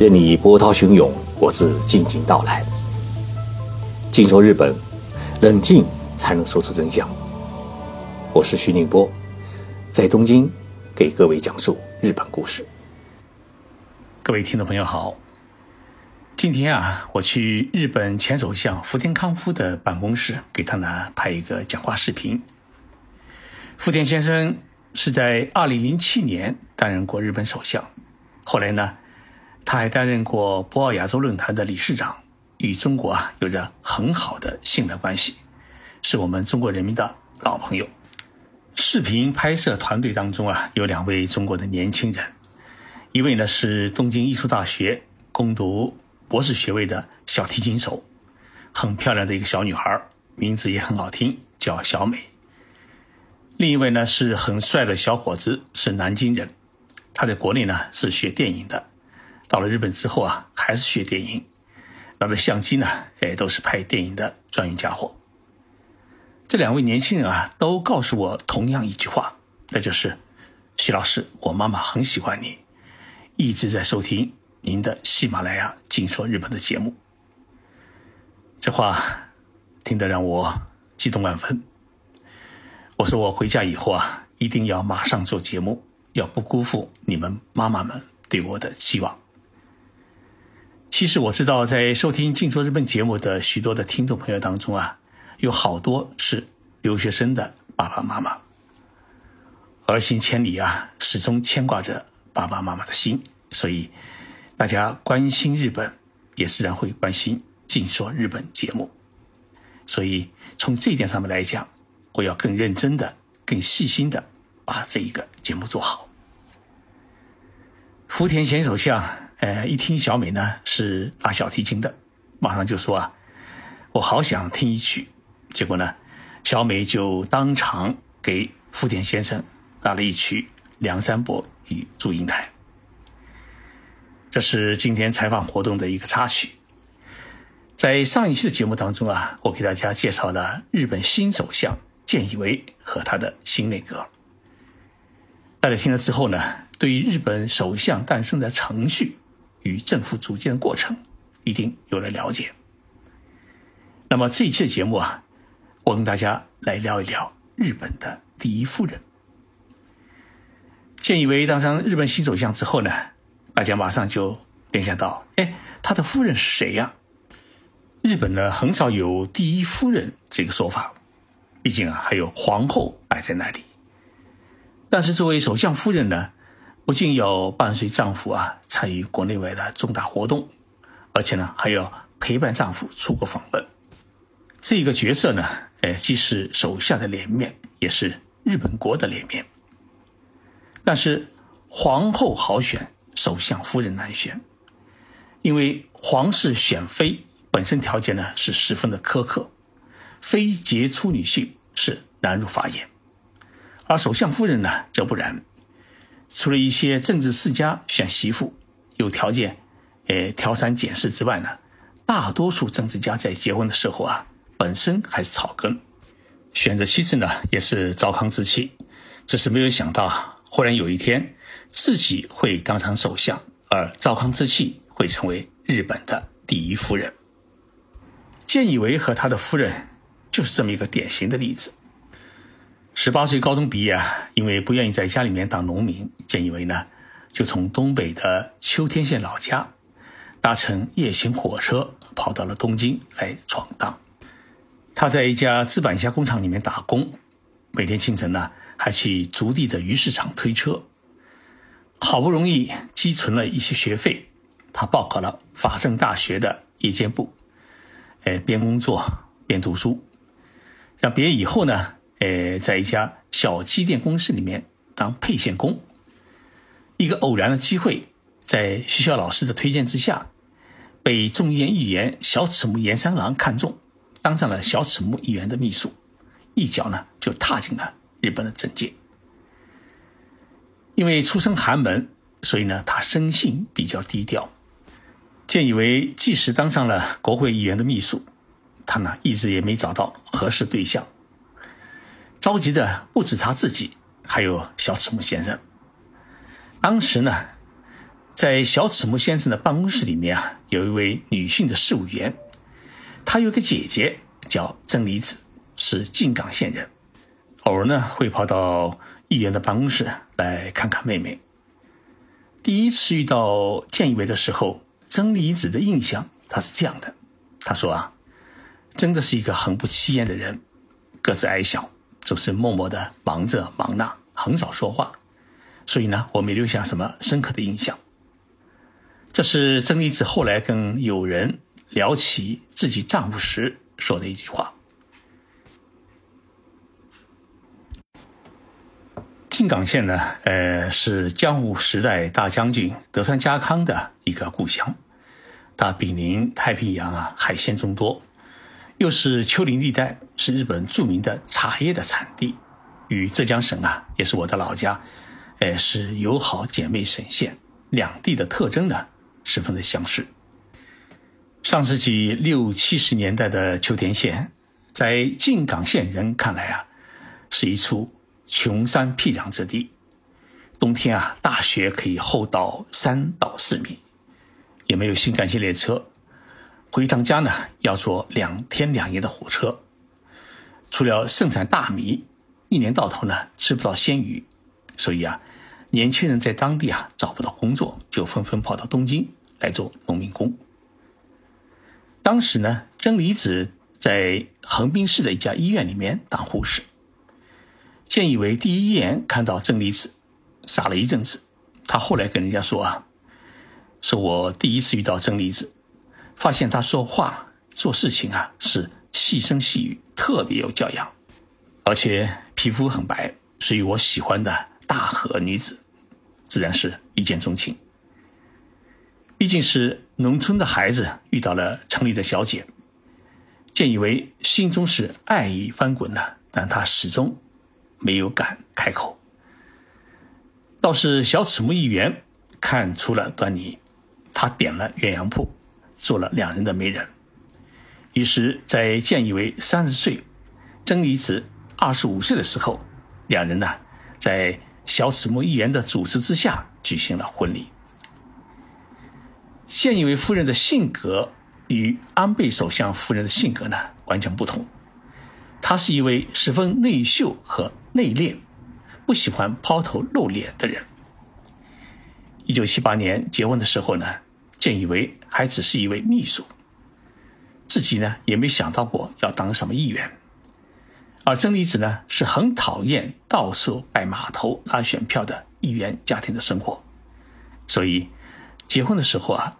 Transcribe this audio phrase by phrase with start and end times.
[0.00, 2.64] 任你波涛汹涌，我自静静到来。
[4.10, 4.74] 静说日本，
[5.42, 5.84] 冷静
[6.16, 7.06] 才能说出真相。
[8.32, 9.12] 我是徐宁波，
[9.90, 10.50] 在东京
[10.96, 12.64] 给各位讲述日本故事。
[14.22, 15.18] 各位听众朋友好，
[16.34, 22.40] 今天啊，我去日本前首相福田康夫的办公室，给他呢拍一个讲话视频。
[23.76, 24.56] 福田先生
[24.94, 27.84] 是在二零零七年担任过日本首相，
[28.44, 28.94] 后来呢。
[29.64, 32.16] 他还担任过博鳌亚洲论坛的理事长，
[32.58, 35.36] 与中国啊有着很好的信赖关系，
[36.02, 37.88] 是我们中国人民的老朋友。
[38.74, 42.32] 视频拍摄团队当中啊有两位中国的年轻人，
[43.12, 45.02] 一位呢是东京艺术大学
[45.32, 48.02] 攻读博士学位的小提琴手，
[48.72, 50.00] 很漂亮的一个小女孩，
[50.34, 52.18] 名字也很好听，叫小美。
[53.56, 56.50] 另一位呢是很帅的小伙子，是南京人，
[57.12, 58.89] 他在国内呢是学电影的。
[59.50, 61.44] 到了日本之后啊，还是学电影，
[62.20, 62.86] 拿着相机呢，
[63.18, 65.16] 哎，都是拍电影的专业家伙。
[66.46, 69.38] 这两位年轻人啊，都告诉我同样一句话，
[69.70, 70.18] 那就是
[70.78, 72.60] ：“徐老师，我妈妈很喜欢你，
[73.34, 76.94] 一直在收听您的喜马拉雅《静说日本》的节目。”
[78.60, 78.96] 这话
[79.82, 80.62] 听得让我
[80.96, 81.60] 激动万分。
[82.98, 89.18] 我说我回家以后啊，一定要马上做节目，要不辜负你们妈妈们对我的期望。
[91.00, 94.98] 其实我知道，在收听《静说日本》节目的许多的听众朋友当中啊，
[95.38, 96.44] 有好多是
[96.82, 98.36] 留学生的爸爸妈妈，
[99.86, 103.90] 儿行千里啊，始终牵挂着爸爸妈妈的心，所以
[104.58, 105.90] 大家关心日本，
[106.34, 108.90] 也自然会关心《静说日本》节目。
[109.86, 111.66] 所以从这一点上面来讲，
[112.12, 114.26] 我要更认真的、更细心的
[114.66, 116.10] 把这一个节目做好。
[118.06, 119.29] 福田前首相。
[119.40, 121.94] 呃，一听小美呢是拉小提琴的，
[122.40, 123.14] 马上就说啊，
[123.92, 125.08] 我好想听一曲。
[125.54, 125.94] 结果呢，
[126.44, 129.42] 小美就当场给福田先生
[129.80, 130.42] 拉了一曲
[130.78, 132.50] 《梁山伯与祝英台》。
[134.30, 136.50] 这是今天采访活动的一个插曲。
[137.74, 144.10] 在上一期的节目当中啊，我给大家介绍了日本新首相菅义伟和他的新内阁。
[145.60, 149.16] 大家听了之后呢，对于日本首相诞生的程序。
[149.62, 150.96] 与政府组建的过程，
[151.44, 152.52] 一定有了了解。
[154.08, 155.24] 那么这一期的节目啊，
[155.84, 159.00] 我跟大家来聊一聊日本的第一夫人。
[160.98, 162.90] 菅义伟当上日本新首相之后呢，
[163.54, 164.38] 大家马上就
[164.70, 166.94] 联想到，哎，他的夫人是谁呀？
[168.02, 170.94] 日本呢很少有第一夫人这个说法，
[171.62, 173.64] 毕竟啊还有皇后摆在那里。
[174.88, 176.32] 但是作为首相夫人呢？
[176.84, 180.48] 不仅要伴随丈夫啊参与国内外的重大活动，
[181.12, 183.64] 而且呢还要陪伴丈夫出国访问。
[184.60, 185.46] 这个角色呢，
[185.82, 189.46] 哎，既是手下的脸面，也是日本国的脸面。
[190.84, 191.28] 但是
[191.68, 194.40] 皇后好选，首相夫人难选，
[195.42, 199.52] 因为皇室选妃本身条件呢是十分的苛刻，
[200.20, 202.88] 非杰出女性是难入法眼，
[203.86, 205.44] 而首相夫人呢则不然。
[206.30, 208.54] 除了一些政治世家选媳妇
[208.96, 209.58] 有条件，
[210.06, 211.58] 呃，挑三拣四之外呢，
[212.06, 214.26] 大多数政治家在结婚的时候啊，
[214.56, 215.80] 本身还是草根，
[216.52, 218.72] 选择妻子呢也是糟糠之妻，
[219.26, 221.34] 只是没有想到，忽然有一天
[221.68, 227.12] 自己会当上首相，而糟糠之妻会成为日本的第一夫人。
[228.46, 229.88] 菅义伟和他的夫人
[230.30, 231.72] 就是这么一个典型的例子。
[232.92, 236.86] 十八岁高中毕业啊，因为不愿意在家里面当农民，建义伟呢
[237.32, 239.72] 就从东北的秋天县老家
[240.40, 243.98] 搭乘夜行火车跑到了东京来闯荡。
[244.94, 247.14] 他在一家资板下工厂里面打工，
[247.72, 250.84] 每天清晨呢还去竹地的鱼市场推车。
[251.98, 254.30] 好不容易积存了一些学费，
[254.72, 257.32] 他报考了法政大学的夜间部，
[258.22, 259.04] 哎，边工作
[259.48, 260.04] 边读书，
[261.00, 261.94] 让毕业以后呢。
[262.20, 265.80] 呃，在一家小机电公司里面当配线工，
[267.00, 268.02] 一个偶然的机会，
[268.42, 270.26] 在学校老师的推荐之下，
[271.02, 273.78] 被众议院议员小此木严三郎看中，
[274.20, 275.94] 当上了小此木议员的秘书，
[276.52, 278.92] 一脚呢就踏进了日本的政界。
[280.94, 282.10] 因为出身寒门，
[282.42, 284.50] 所以呢他生性比较低调。
[285.46, 288.26] 见以为即使当上了国会议员的秘书，
[288.84, 291.06] 他呢一直也没找到合适对象。
[292.42, 293.92] 着急的不止他自己，
[294.22, 295.58] 还有小赤木先生。
[296.80, 297.48] 当时呢，
[298.34, 302.34] 在小齿木先生的办公室里面啊，有一位女性的事务员，
[303.24, 305.36] 她有个姐姐叫曾离子，
[305.76, 306.90] 是静冈县人，
[307.64, 308.98] 偶尔呢会跑到
[309.28, 311.38] 议员的办公室来看看妹妹。
[312.62, 317.14] 第一次遇到建义伟的时候，曾离子的印象他是这样的，
[317.60, 318.14] 他说啊，
[318.94, 320.62] 真的是一个很不起眼的人，
[321.20, 321.90] 个子矮小，
[322.22, 325.19] 总是默默的忙着忙那，很少说话，
[325.90, 327.98] 所以呢，我没留下什么深刻的印象。
[329.32, 331.58] 这是曾离子后来跟友人
[331.88, 334.74] 聊起自己丈夫时说的一句话。
[339.48, 344.94] 静冈县呢，呃，是江户时代大将军德川家康的一个故乡，
[345.76, 348.22] 它比邻太平洋啊，海鲜众多，
[348.98, 352.54] 又是丘陵地带，是日本著名的茶叶的产地，
[353.08, 355.00] 与浙江省啊，也是我的老家，
[355.60, 357.56] 哎，是友好姐妹省县，
[357.90, 359.06] 两地的特征呢。
[359.42, 360.26] 十分的相似。
[361.62, 364.52] 上世纪六七十年代的秋田县，
[364.92, 366.86] 在静冈县人看来啊，
[367.48, 368.12] 是一处
[368.46, 369.90] 穷山僻壤之地。
[370.78, 374.00] 冬天啊，大雪可以厚到三到四米，
[374.86, 376.06] 也没有新干线列车，
[376.92, 379.80] 回趟家呢要坐两天两夜的火车。
[380.90, 382.24] 除了盛产大米，
[382.68, 384.44] 一年到头呢吃不到鲜鱼，
[384.96, 385.40] 所以啊，
[385.90, 389.28] 年轻人在当地啊找不到工作，就纷纷跑到东京。
[389.60, 390.56] 来做农民工。
[392.22, 396.80] 当时呢，真理子在横滨市的一家医院里面当护士。
[398.06, 400.14] 建以为第一眼看到真理子，
[400.64, 401.42] 傻了一阵子。
[401.86, 403.04] 他后来跟人家说啊，
[404.00, 405.74] 说我第一次遇到真理子，
[406.34, 411.12] 发现他说话做事情啊是细声细语，特别有教养，
[411.84, 415.79] 而且皮肤很白，属于我喜欢的大和女子，
[416.50, 417.78] 自然是一见钟情。
[419.38, 422.66] 毕竟是农村的孩子遇到了城里的小姐，
[423.72, 427.40] 建以为心中是爱意翻滚的，但他始终
[428.00, 429.20] 没有敢开口。
[430.80, 432.24] 倒是小齿木一员
[432.60, 433.78] 看出了端倪，
[434.34, 435.48] 他点了鸳鸯铺，
[435.96, 437.06] 做了两人的媒人。
[438.14, 440.24] 于是，在建以为三十岁，
[440.84, 441.44] 曾离子
[441.76, 442.80] 二十五岁的时候，
[443.28, 443.68] 两人呢，
[444.18, 447.68] 在小齿木议员的主持之下举行了婚礼。
[449.66, 451.32] 现以为夫人的性格
[451.68, 454.66] 与安倍首相夫人的性格呢完全不同。
[455.62, 458.38] 她是一位十分内秀和内敛，
[459.06, 460.84] 不喜欢抛头露脸的人。
[462.46, 464.06] 一九七八年结婚的时候呢，
[464.58, 466.44] 建以为还只是一位秘书，
[467.68, 470.10] 自己呢也没想到过要当什么议员。
[471.24, 476.82] 而曾离子呢是很讨厌到处摆码头拉选票的议员家庭的生活，
[477.66, 478.08] 所以
[478.66, 479.56] 结婚的时候啊。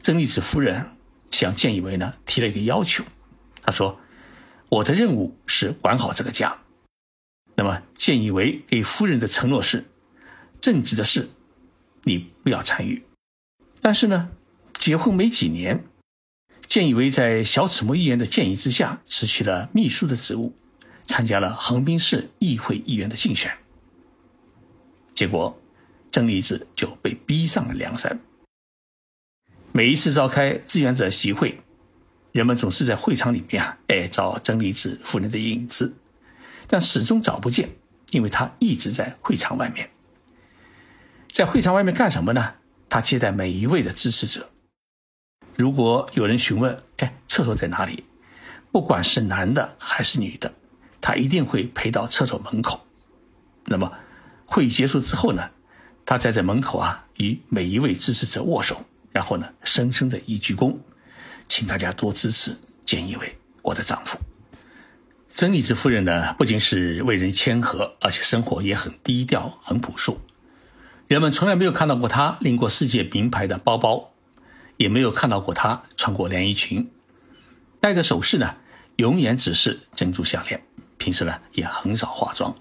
[0.00, 0.90] 曾丽子夫人
[1.30, 3.02] 向建以为呢提了一个要求，
[3.62, 3.98] 他说
[4.68, 6.58] ：“我的任务是管好这个家。
[7.54, 9.86] 那么建以为给夫人的承诺是，
[10.60, 11.30] 政治的事
[12.02, 13.02] 你不要参与。
[13.80, 14.28] 但是呢，
[14.74, 15.86] 结婚没几年，
[16.66, 20.54] 建以为在小齿木议员的建议之下，辞去了秘书的职务，
[21.04, 23.56] 参加了横滨市议会议员的竞选。
[25.14, 25.56] 结果，
[26.10, 28.20] 曾丽子就被逼上了梁山。”
[29.72, 31.60] 每一次召开志愿者集会，
[32.32, 35.94] 人们总是在会场里面啊，哎找真理子夫人的影子，
[36.66, 37.70] 但始终找不见，
[38.10, 39.90] 因为她一直在会场外面。
[41.32, 42.54] 在会场外面干什么呢？
[42.88, 44.50] 他接待每一位的支持者。
[45.56, 48.04] 如果有人询问，哎，厕所在哪里？
[48.70, 50.54] 不管是男的还是女的，
[51.04, 52.80] 他一定会陪到厕所门口。
[53.66, 53.92] 那么
[54.46, 55.50] 会议结束之后呢，
[56.06, 58.82] 他再在门口啊，与每一位支持者握手。
[59.12, 60.78] 然后呢，深深的一鞠躬，
[61.46, 62.56] 请大家多支持
[62.86, 64.18] 菅义伟，我的丈夫。
[65.28, 70.22] 曾丽子夫人呢，不仅是为人谦和，而且生活也很低调、很朴素。
[71.06, 74.14] 人们从来没有看到过她拎过世界名牌的包包，
[74.78, 76.90] 也没有看到过她穿过连衣裙。
[77.78, 78.56] 戴的首饰呢，
[78.96, 80.62] 永远只是珍珠项链。
[81.04, 82.56] 平时呢，也很少化妆。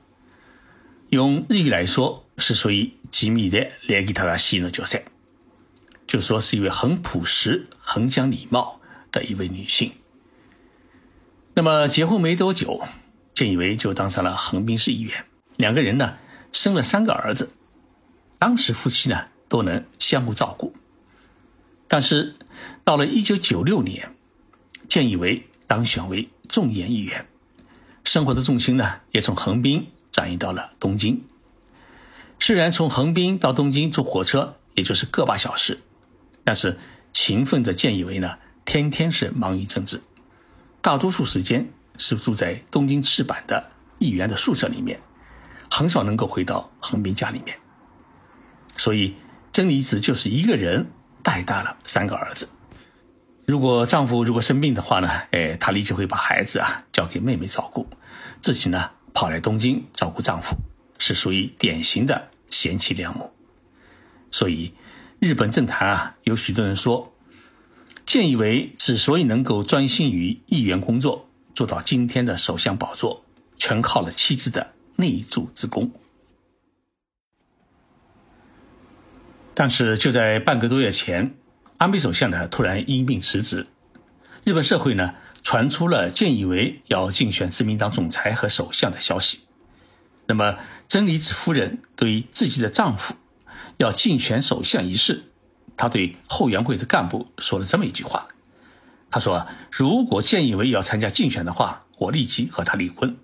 [1.11, 5.01] 用日语来说，是属于吉米的连给他的西诺角色。
[6.05, 8.81] 就说是一位很朴实、很讲礼貌
[9.13, 9.93] 的一位女性。
[11.53, 12.81] 那么结婚没多久，
[13.33, 15.23] 建以为就当上了横滨市议员。
[15.55, 16.17] 两个人呢
[16.51, 17.53] 生了三个儿子，
[18.37, 20.75] 当时夫妻呢都能相互照顾。
[21.87, 22.35] 但是
[22.83, 24.13] 到了一九九六年，
[24.89, 27.25] 建以为当选为众议议员，
[28.03, 31.23] 生活的重心呢也从横滨转移到了东京。
[32.39, 34.55] 虽然从横滨到东京坐火车。
[34.75, 35.79] 也就是个把小时。
[36.43, 36.79] 但是
[37.11, 40.01] 勤奋的建义为呢，天天是忙于政治，
[40.81, 44.99] 大多数时间是住在东京赤坂的议员的宿舍里面，
[45.69, 47.55] 很少能够回到横滨家里面。
[48.75, 49.13] 所以
[49.51, 50.87] 真理子就是一个人
[51.21, 52.49] 带大了三个儿子。
[53.45, 57.87] 如果丈夫如果生病的话呢，哎，她立即会把孩子啊交给妹妹照顾，
[58.39, 60.55] 自己呢跑来东京照顾丈夫，
[60.97, 63.31] 是属于典型的贤妻良母。
[64.31, 64.73] 所以。
[65.19, 67.13] 日本政坛啊，有许多人说，
[68.05, 73.23] 建义为之所以能够专心于议员工作，做到今天的首相宝座，
[73.57, 75.89] 全靠了妻子的内助之功。
[79.53, 81.33] 但是就在半个多月前，
[81.83, 83.67] 安倍首相呢突然因病辞职，
[84.45, 89.41] 日本社会呢传出了建义为要竞选自民党总裁和首相的消息。
[90.25, 90.55] 那么
[90.87, 93.15] 真理子夫人对自己的丈夫。
[93.79, 95.23] 要竞选首相一事，
[95.75, 98.29] 他对后援会的干部说了这么一句话
[99.11, 103.17] ：“他说，如果建义为要参加竞选的话，我立即和他离婚。”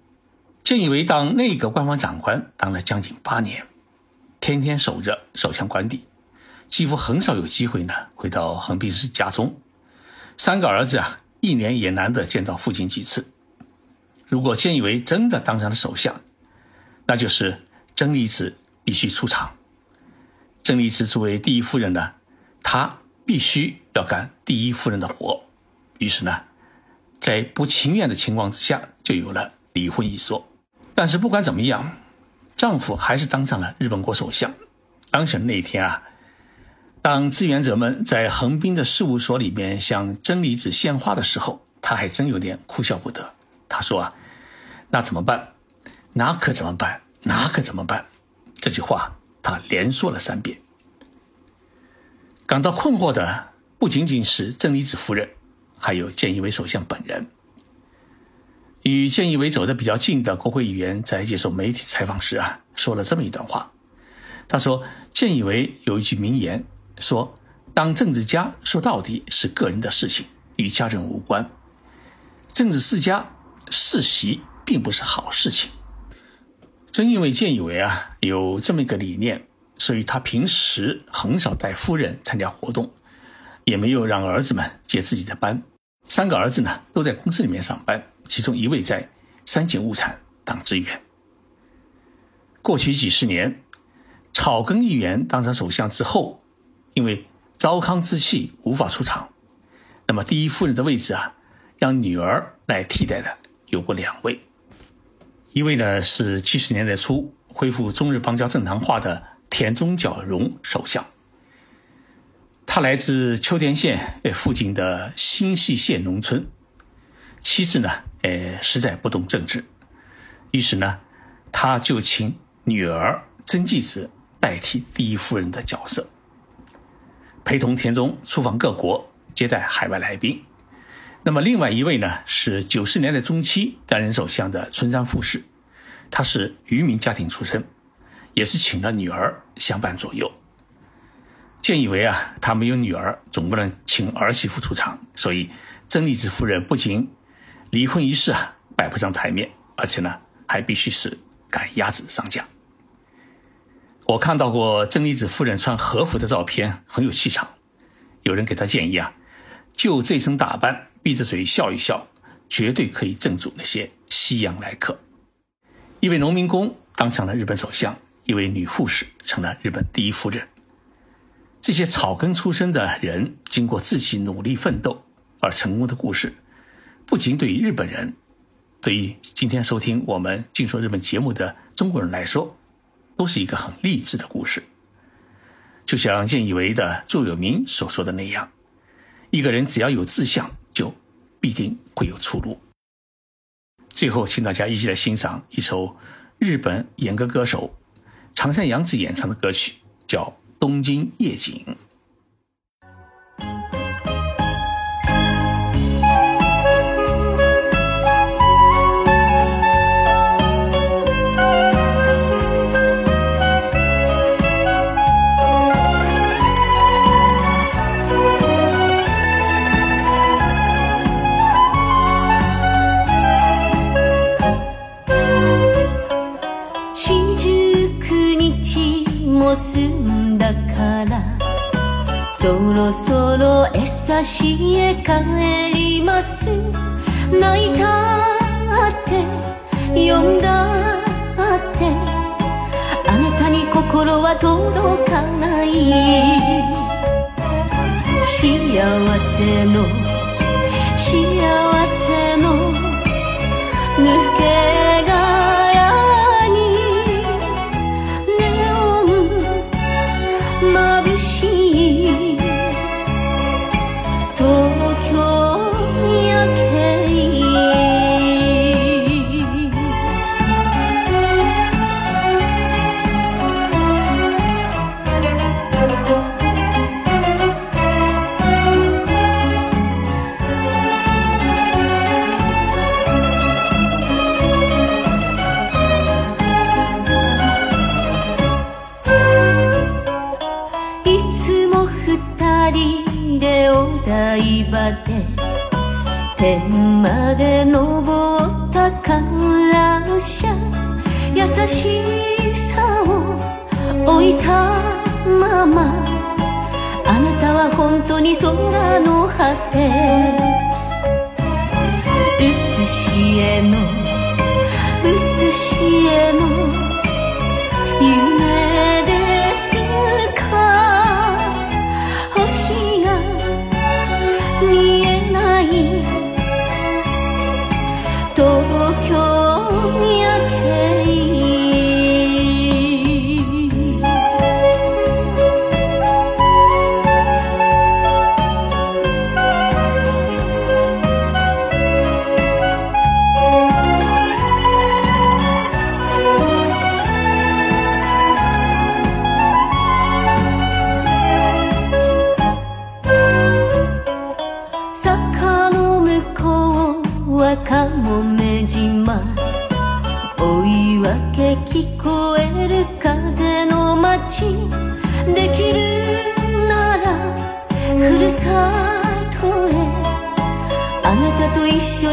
[0.61, 3.65] 建义为当内阁官方长官当了将近八年，
[4.41, 6.01] 天天守着首相官邸，
[6.69, 9.59] 几乎很少有机会呢回到横滨市家中。
[10.37, 13.33] 三个儿子啊，一年也难得见到父亲几次。
[14.27, 16.21] 如果菅义伟真的当上了首相，
[17.07, 19.57] 那就是真理子必须出场。
[20.61, 22.13] 郑丽慈作为第一夫人呢，
[22.61, 25.43] 她必须要干第一夫人的活，
[25.97, 26.43] 于是呢，
[27.19, 30.47] 在不情愿的情况之下，就有了离婚一说。
[30.93, 31.97] 但是不管怎么样，
[32.55, 34.53] 丈夫还是当上了日本国首相。
[35.09, 36.03] 当选那一天啊，
[37.01, 43.33] 当志愿者们在横滨的事务所里面向真理子献花的时候，他还真有点哭笑不得。
[43.67, 44.13] 他说啊
[44.91, 45.53] ：“那怎么办？
[46.13, 47.01] 那可怎么办？
[47.23, 48.05] 那可怎么办？”
[48.55, 49.15] 这句话。
[49.41, 50.59] 他连说了三遍。
[52.45, 55.29] 感到困惑的不仅仅是真理子夫人，
[55.77, 57.27] 还有菅义伟首相本人。
[58.83, 63.71] 与菅义伟走得比较近的国会议员在接受媒体采访时啊，说了这么一段话。
[64.47, 64.83] 他说
[65.15, 66.65] ：“菅义伟有一句名言，
[66.99, 67.39] 说
[67.73, 70.27] 当政治家说到底是个人的事情，
[70.57, 71.49] 与家人无关。
[72.53, 73.31] 政治世家
[73.69, 75.71] 世袭并不是好事情。”
[76.91, 82.91] 正因为建以为啊有这么一个理念，所以他平时很少带夫人参加活动，
[83.63, 85.63] 也没有让儿子们接自己的班。
[86.05, 89.07] 三个儿子呢都在公司里面上班，其中一位在
[89.45, 91.01] 三井物产当职员。
[92.61, 93.61] 过去几十年，
[94.33, 96.38] 草根议员当上首相之后，
[96.93, 97.25] 因为
[97.57, 99.29] 糟糠之气无法出场，
[100.07, 101.35] 那么第一夫人的位置啊，
[101.77, 104.39] 让女儿来替代的有过两位。
[105.53, 111.05] 一位呢是七十年代初恢复中日邦交正常化的田中角荣首相，
[112.65, 116.47] 他来自秋田县附近的新系县农村，
[117.39, 117.89] 妻子呢，
[118.21, 119.65] 呃，实在不懂政治，
[120.51, 120.99] 于是呢，
[121.51, 126.07] 他就请女儿曾纪子代替第一夫人的角色，
[127.43, 130.43] 陪同田中出访各国，接待海外来宾。
[131.23, 135.43] 那么，另外一位呢是九十年代中期担任首相的村山富士，
[136.09, 137.65] 他是渔民家庭出身，
[138.33, 140.31] 也是请了女儿相伴左右。
[141.61, 145.49] 建以为啊，他没有女儿，总不能请儿媳妇出场，所以
[145.87, 147.11] 曾丽子夫人不仅
[147.69, 151.17] 离婚一事啊摆不上台面，而且呢还必须是
[151.49, 152.47] 赶鸭子上架。
[154.09, 157.49] 我看到过曾丽子夫人穿和服的照片，很有气场。
[158.23, 159.13] 有人给她建议啊，
[159.71, 160.87] 就这身打扮。
[161.01, 162.07] 闭着嘴笑一笑，
[162.49, 164.99] 绝对可以镇住那些西洋来客。
[166.01, 170.47] 一位农民工当上了日本首相，一位女护士成了日本第一夫人。
[171.61, 175.05] 这些草根出身的人，经过自己努力奋斗
[175.39, 176.33] 而成功的故事，
[177.05, 178.15] 不仅对于日本人，
[178.81, 182.58] 对于今天收听我们《静说日本》节目的中国人来说，
[183.19, 184.63] 都是一个很励志的故事。
[185.85, 188.53] 就像建以为的座右铭所说的那样，
[189.29, 190.55] 一个人只要有志向。
[190.71, 190.95] 就
[191.41, 192.61] 必定会有出路。
[193.89, 195.97] 最后，请大家一起来欣赏一首
[196.37, 197.75] 日本演歌歌手
[198.31, 199.73] 长山洋子演唱的歌曲，
[200.07, 201.65] 叫《东京夜景》。
[232.91, 235.11] そろそろ餌しへ帰
[235.77, 236.49] ります。
[237.31, 238.39] 泣いた
[238.87, 239.11] って
[239.93, 241.85] 呼んだって
[243.07, 245.69] あなたに心は届かない。
[248.27, 248.39] 幸
[249.37, 249.85] せの
[250.97, 251.07] 幸
[252.07, 252.71] せの
[253.97, 254.03] 抜
[254.37, 254.58] け
[296.39, 300.47] 天まで登った観覧車
[301.35, 301.99] 優し
[302.73, 303.35] さを
[304.09, 304.71] 置いた
[305.27, 306.01] まま。
[307.05, 309.77] あなたは本当に空の果て。
[312.39, 313.75] 写し絵の
[315.03, 316.39] 写し絵の
[317.99, 318.58] 夢。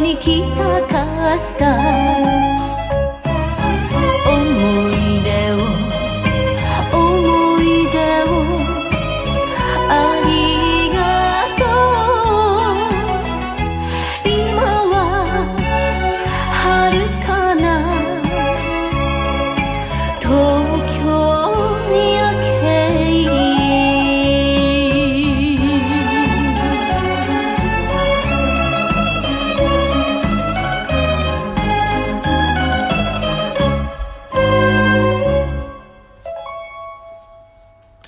[0.06, 0.95] に来たか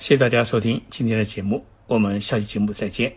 [0.09, 3.13] 谢谢大家收听今天的节目，我们下期节目再见。